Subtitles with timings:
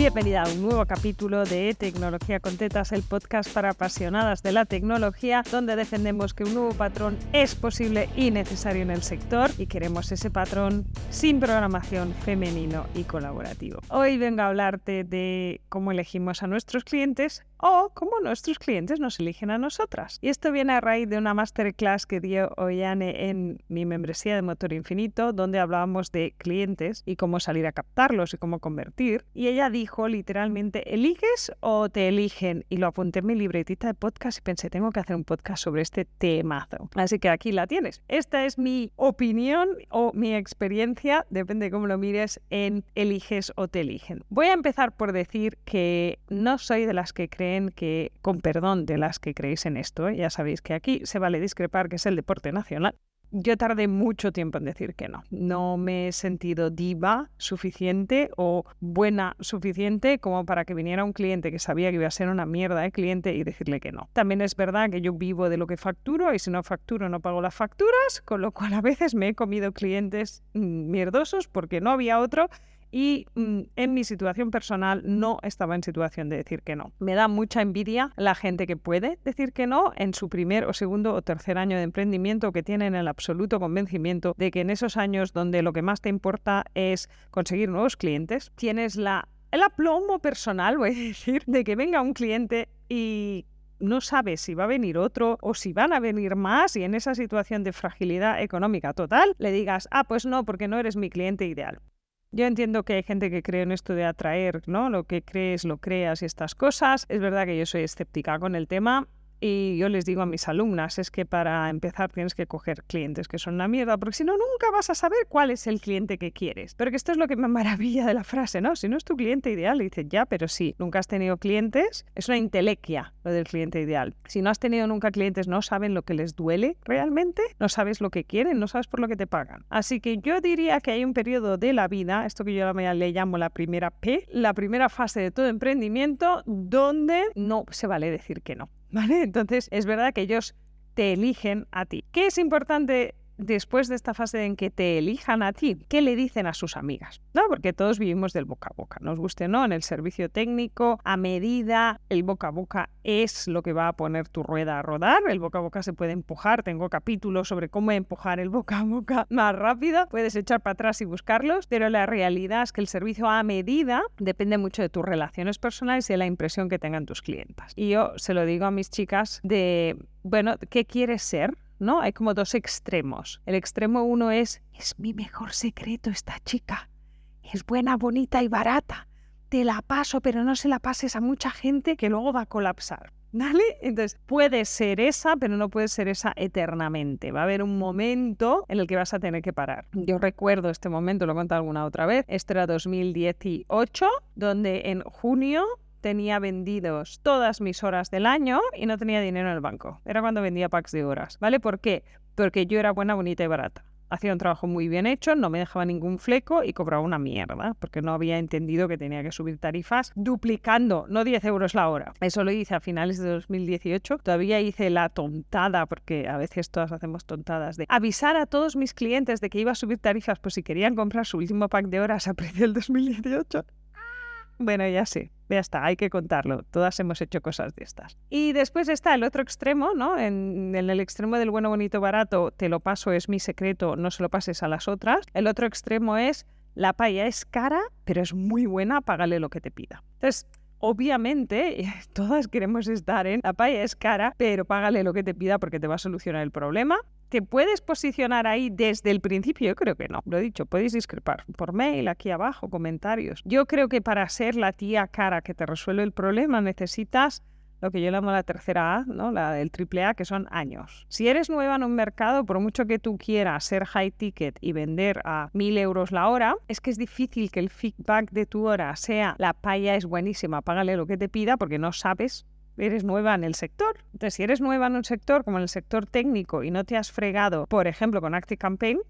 [0.00, 4.64] Bienvenida a un nuevo capítulo de Tecnología con Tetas, el podcast para apasionadas de la
[4.64, 9.66] tecnología, donde defendemos que un nuevo patrón es posible y necesario en el sector y
[9.66, 13.80] queremos ese patrón sin programación femenino y colaborativo.
[13.90, 19.20] Hoy vengo a hablarte de cómo elegimos a nuestros clientes o cómo nuestros clientes nos
[19.20, 20.18] eligen a nosotras.
[20.20, 24.42] Y esto viene a raíz de una masterclass que dio Oyane en mi membresía de
[24.42, 29.24] Motor Infinito, donde hablábamos de clientes y cómo salir a captarlos y cómo convertir.
[29.34, 32.64] Y ella dijo literalmente, ¿eliges o te eligen?
[32.68, 35.62] Y lo apunté en mi libretita de podcast y pensé, tengo que hacer un podcast
[35.62, 36.88] sobre este temazo.
[36.94, 38.02] Así que aquí la tienes.
[38.08, 43.68] Esta es mi opinión o mi experiencia, depende de cómo lo mires, en eliges o
[43.68, 44.24] te eligen.
[44.28, 48.86] Voy a empezar por decir que no soy de las que creen que, con perdón
[48.86, 50.16] de las que creéis en esto, ¿eh?
[50.16, 52.94] ya sabéis que aquí se vale discrepar que es el deporte nacional.
[53.32, 55.22] Yo tardé mucho tiempo en decir que no.
[55.30, 61.52] No me he sentido diva suficiente o buena suficiente como para que viniera un cliente
[61.52, 64.08] que sabía que iba a ser una mierda de cliente y decirle que no.
[64.14, 67.20] También es verdad que yo vivo de lo que facturo y si no facturo no
[67.20, 71.80] pago las facturas, con lo cual a veces me he comido clientes mm, mierdosos porque
[71.80, 72.48] no había otro
[72.90, 76.92] y mm, en mi situación personal no estaba en situación de decir que no.
[76.98, 80.72] Me da mucha envidia la gente que puede decir que no en su primer o
[80.72, 84.96] segundo o tercer año de emprendimiento que tienen el absoluto convencimiento de que en esos
[84.96, 90.20] años donde lo que más te importa es conseguir nuevos clientes, tienes la el aplomo
[90.20, 93.46] personal, voy a decir, de que venga un cliente y
[93.80, 96.94] no sabes si va a venir otro o si van a venir más y en
[96.94, 101.10] esa situación de fragilidad económica total le digas, ah, pues no, porque no eres mi
[101.10, 101.80] cliente ideal.
[102.32, 104.88] Yo entiendo que hay gente que cree en esto de atraer, ¿no?
[104.88, 107.06] Lo que crees, lo creas y estas cosas.
[107.08, 109.08] Es verdad que yo soy escéptica con el tema
[109.40, 113.28] y yo les digo a mis alumnas, es que para empezar tienes que coger clientes
[113.28, 116.18] que son una mierda, porque si no, nunca vas a saber cuál es el cliente
[116.18, 116.74] que quieres.
[116.74, 118.76] Pero que esto es lo que me maravilla de la frase, ¿no?
[118.76, 122.28] Si no es tu cliente ideal, dices, ya, pero sí, nunca has tenido clientes, es
[122.28, 124.14] una intelequia lo del cliente ideal.
[124.26, 128.00] Si no has tenido nunca clientes, no saben lo que les duele realmente, no sabes
[128.00, 129.64] lo que quieren, no sabes por lo que te pagan.
[129.68, 133.12] Así que yo diría que hay un periodo de la vida, esto que yo le
[133.12, 138.42] llamo la primera P, la primera fase de todo emprendimiento, donde no se vale decir
[138.42, 138.68] que no.
[138.90, 139.22] ¿Vale?
[139.22, 140.54] Entonces es verdad que ellos
[140.94, 142.04] te eligen a ti.
[142.12, 146.16] ¿Qué es importante después de esta fase en que te elijan a ti, ¿qué le
[146.16, 147.20] dicen a sus amigas?
[147.34, 147.42] ¿No?
[147.48, 151.00] Porque todos vivimos del boca a boca, nos guste o no, en el servicio técnico,
[151.04, 154.82] a medida, el boca a boca es lo que va a poner tu rueda a
[154.82, 158.80] rodar, el boca a boca se puede empujar, tengo capítulos sobre cómo empujar el boca
[158.80, 162.80] a boca más rápido, puedes echar para atrás y buscarlos, pero la realidad es que
[162.80, 166.78] el servicio a medida depende mucho de tus relaciones personales y de la impresión que
[166.78, 167.72] tengan tus clientas.
[167.76, 171.56] Y yo se lo digo a mis chicas de, bueno, ¿qué quieres ser?
[171.80, 172.00] ¿No?
[172.00, 173.40] Hay como dos extremos.
[173.46, 176.88] El extremo uno es, es mi mejor secreto esta chica.
[177.42, 179.08] Es buena, bonita y barata.
[179.48, 182.46] Te la paso, pero no se la pases a mucha gente que luego va a
[182.46, 183.12] colapsar.
[183.32, 183.62] ¿Vale?
[183.80, 187.30] Entonces, puede ser esa, pero no puede ser esa eternamente.
[187.30, 189.86] Va a haber un momento en el que vas a tener que parar.
[189.92, 192.24] Yo recuerdo este momento, lo he contado alguna otra vez.
[192.28, 195.64] Esto era 2018, donde en junio
[196.00, 200.00] tenía vendidos todas mis horas del año y no tenía dinero en el banco.
[200.04, 201.60] Era cuando vendía packs de horas, ¿vale?
[201.60, 202.04] ¿Por qué?
[202.34, 203.84] Porque yo era buena, bonita y barata.
[204.10, 207.74] Hacía un trabajo muy bien hecho, no me dejaba ningún fleco y cobraba una mierda,
[207.78, 212.12] porque no había entendido que tenía que subir tarifas duplicando, no 10 euros la hora.
[212.20, 214.18] Eso lo hice a finales de 2018.
[214.18, 218.94] Todavía hice la tontada, porque a veces todas hacemos tontadas, de avisar a todos mis
[218.94, 222.00] clientes de que iba a subir tarifas por si querían comprar su último pack de
[222.00, 223.64] horas a precio del 2018.
[224.62, 226.64] Bueno, ya sé, ya está, hay que contarlo.
[226.70, 228.18] Todas hemos hecho cosas de estas.
[228.28, 230.18] Y después está el otro extremo, ¿no?
[230.18, 234.22] En, el extremo del bueno, bonito, barato, te lo paso, es mi secreto, no se
[234.22, 235.24] lo pases a las otras.
[235.32, 236.44] El otro extremo es
[236.74, 240.04] la paya es cara, pero es muy buena, págale lo que te pida.
[240.16, 240.46] Entonces,
[240.78, 245.58] obviamente, todas queremos estar en la paya es cara, pero págale lo que te pida
[245.58, 246.98] porque te va a solucionar el problema.
[247.30, 249.68] ¿Te puedes posicionar ahí desde el principio?
[249.68, 250.20] Yo creo que no.
[250.26, 253.40] Lo he dicho, podéis discrepar por mail, aquí abajo, comentarios.
[253.44, 257.44] Yo creo que para ser la tía cara que te resuelve el problema necesitas
[257.80, 259.30] lo que yo llamo la tercera A, ¿no?
[259.30, 261.06] la del triple A, que son años.
[261.08, 264.72] Si eres nueva en un mercado, por mucho que tú quieras ser high ticket y
[264.72, 268.66] vender a mil euros la hora, es que es difícil que el feedback de tu
[268.66, 272.44] hora sea la paya es buenísima, págale lo que te pida porque no sabes
[272.86, 273.98] eres nueva en el sector.
[274.12, 276.96] Entonces, si eres nueva en un sector como en el sector técnico y no te
[276.96, 279.00] has fregado, por ejemplo, con ActiveCampaign,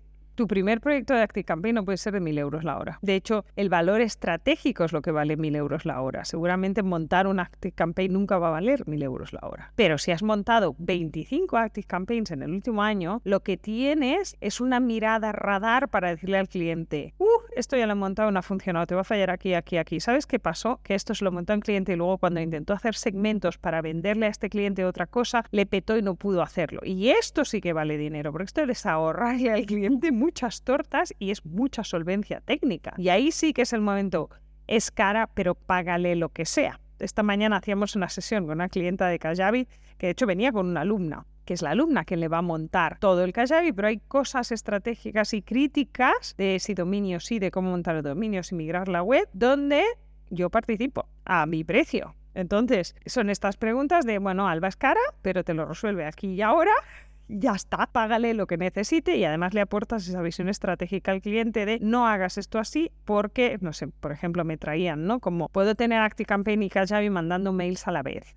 [0.41, 2.99] Tu primer proyecto de ActiveCampaign no puede ser de 1.000 euros la hora.
[3.03, 6.25] De hecho, el valor estratégico es lo que vale 1.000 euros la hora.
[6.25, 9.71] Seguramente montar un ActiveCampaign nunca va a valer 1.000 euros la hora.
[9.77, 14.81] Pero si has montado 25 ActiveCampaigns en el último año, lo que tienes es una
[14.81, 18.87] mirada radar para decirle al cliente, uh, esto ya lo he montado, no ha funcionado,
[18.87, 20.01] te va a fallar aquí, aquí, aquí.
[20.01, 20.81] ¿Sabes qué pasó?
[20.83, 24.25] Que esto se lo montó un cliente y luego cuando intentó hacer segmentos para venderle
[24.25, 26.81] a este cliente otra cosa, le petó y no pudo hacerlo.
[26.83, 31.33] Y esto sí que vale dinero, porque esto les ahorrarle al cliente muchas tortas y
[31.33, 32.95] es mucha solvencia técnica.
[32.97, 34.31] Y ahí sí que es el momento,
[34.69, 36.79] es cara, pero págale lo que sea.
[37.01, 39.67] Esta mañana hacíamos una sesión con una clienta de Kajabi
[39.99, 42.43] que de hecho venía con una alumna que es la alumna quien le va a
[42.43, 47.51] montar todo el Kajabi, pero hay cosas estratégicas y críticas de si dominios sí, de
[47.51, 49.83] cómo montar los dominios y migrar la web, donde
[50.29, 52.15] yo participo a mi precio.
[52.35, 56.43] Entonces, son estas preguntas de, bueno, Alba es cara, pero te lo resuelve aquí y
[56.43, 56.71] ahora.
[57.33, 61.65] Ya está, págale lo que necesite y además le aportas esa visión estratégica al cliente
[61.65, 65.21] de no hagas esto así porque, no sé, por ejemplo, me traían, ¿no?
[65.21, 68.35] Como puedo tener ActiveCampaign y Kajabi mandando mails a la vez.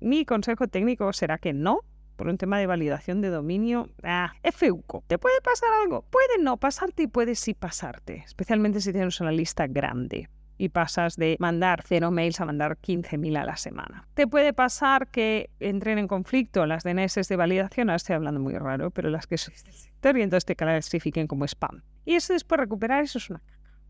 [0.00, 1.80] Mi consejo técnico será que no,
[2.16, 5.04] por un tema de validación de dominio, ah, FUCO.
[5.06, 6.02] ¿Te puede pasar algo?
[6.10, 11.16] Puede no pasarte y puede sí pasarte, especialmente si tienes una lista grande y pasas
[11.16, 14.06] de mandar cero mails a mandar 15.000 a la semana.
[14.14, 18.54] Te puede pasar que entren en conflicto las DNS de validación, ahora estoy hablando muy
[18.54, 21.82] raro, pero las que sois del sector y entonces te clasifiquen como spam.
[22.04, 23.42] Y eso después recuperar, eso es una.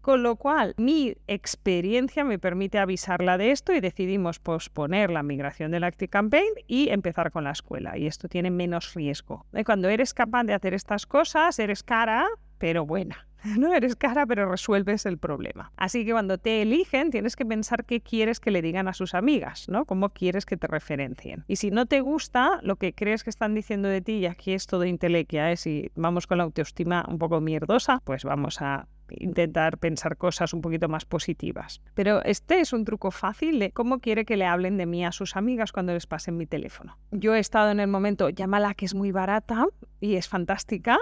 [0.05, 5.71] Con lo cual, mi experiencia me permite avisarla de esto y decidimos posponer la migración
[5.71, 7.97] del ActiveCampaign y empezar con la escuela.
[7.97, 9.47] Y esto tiene menos riesgo.
[9.65, 12.27] Cuando eres capaz de hacer estas cosas, eres cara,
[12.59, 13.27] pero buena.
[13.59, 15.73] No eres cara, pero resuelves el problema.
[15.77, 19.15] Así que cuando te eligen, tienes que pensar qué quieres que le digan a sus
[19.15, 19.85] amigas, ¿no?
[19.85, 21.45] Cómo quieres que te referencien.
[21.47, 24.53] Y si no te gusta lo que crees que están diciendo de ti, y aquí
[24.53, 25.57] es todo intelequia, ¿eh?
[25.57, 30.61] si vamos con la autoestima un poco mierdosa, pues vamos a intentar pensar cosas un
[30.61, 31.83] poquito más positivas.
[31.95, 35.13] Pero este es un truco fácil de cómo quiere que le hablen de mí a
[35.13, 36.97] sus amigas cuando les pasen mi teléfono.
[37.11, 39.67] Yo he estado en el momento, llámala que es muy barata
[40.01, 40.99] y es fantástica,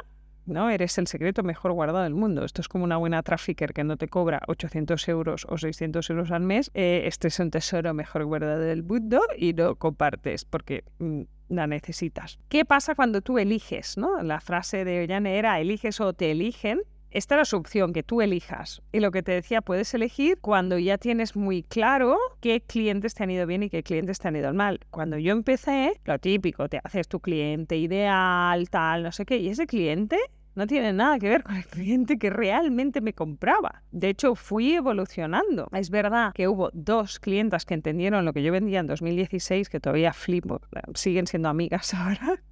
[0.47, 0.71] ¿no?
[0.71, 2.45] Eres el secreto mejor guardado del mundo.
[2.45, 6.31] Esto es como una buena trafficker que no te cobra 800 euros o 600 euros
[6.31, 6.71] al mes.
[6.75, 11.67] Eh, este es un tesoro mejor guardado del mundo y lo compartes porque mm, la
[11.67, 12.39] necesitas.
[12.49, 13.97] ¿Qué pasa cuando tú eliges?
[13.97, 14.23] ¿no?
[14.23, 16.83] La frase de Ollane era eliges o te eligen.
[17.13, 18.81] Esta es la opción, que tú elijas.
[18.91, 23.23] Y lo que te decía, puedes elegir cuando ya tienes muy claro qué clientes te
[23.23, 24.81] han ido bien y qué clientes te han ido mal.
[24.91, 29.49] Cuando yo empecé, lo típico, te haces tu cliente ideal, tal, no sé qué, y
[29.51, 30.17] ese cliente
[30.55, 33.83] no tiene nada que ver con el cliente que realmente me compraba.
[33.91, 35.69] De hecho, fui evolucionando.
[35.73, 39.81] Es verdad que hubo dos clientas que entendieron lo que yo vendía en 2016, que
[39.81, 40.63] todavía flipo,
[40.95, 42.43] siguen siendo amigas ahora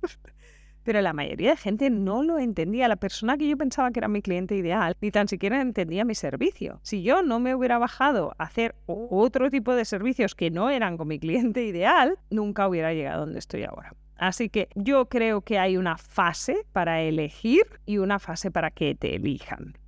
[0.90, 2.88] pero la mayoría de gente no lo entendía.
[2.88, 6.16] La persona que yo pensaba que era mi cliente ideal ni tan siquiera entendía mi
[6.16, 6.80] servicio.
[6.82, 10.96] Si yo no me hubiera bajado a hacer otro tipo de servicios que no eran
[10.96, 13.94] con mi cliente ideal, nunca hubiera llegado donde estoy ahora.
[14.16, 18.96] Así que yo creo que hay una fase para elegir y una fase para que
[18.96, 19.78] te elijan.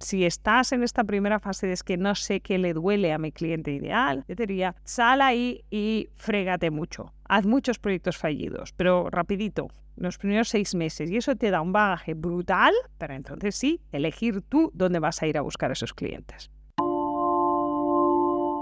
[0.00, 3.18] Si estás en esta primera fase de es que no sé qué le duele a
[3.18, 7.12] mi cliente ideal, yo te diría, sal ahí y frégate mucho.
[7.28, 11.72] Haz muchos proyectos fallidos, pero rapidito, los primeros seis meses y eso te da un
[11.72, 15.92] bagaje brutal para entonces sí elegir tú dónde vas a ir a buscar a esos
[15.92, 16.50] clientes.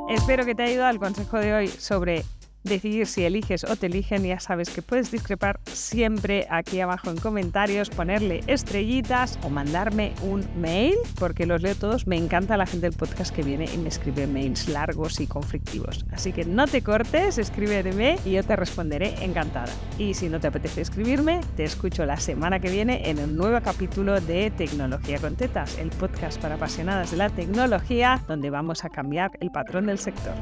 [0.08, 2.24] Espero que te haya ayudado el consejo de hoy sobre
[2.68, 7.16] decidir si eliges o te eligen, ya sabes que puedes discrepar siempre aquí abajo en
[7.16, 12.06] comentarios, ponerle estrellitas o mandarme un mail, porque los leo todos.
[12.06, 16.04] Me encanta la gente del podcast que viene y me escribe mails largos y conflictivos.
[16.12, 19.72] Así que no te cortes, escríbeme y yo te responderé encantada.
[19.98, 23.60] Y si no te apetece escribirme, te escucho la semana que viene en un nuevo
[23.62, 28.90] capítulo de Tecnología con Tetas, el podcast para apasionadas de la tecnología, donde vamos a
[28.90, 30.34] cambiar el patrón del sector.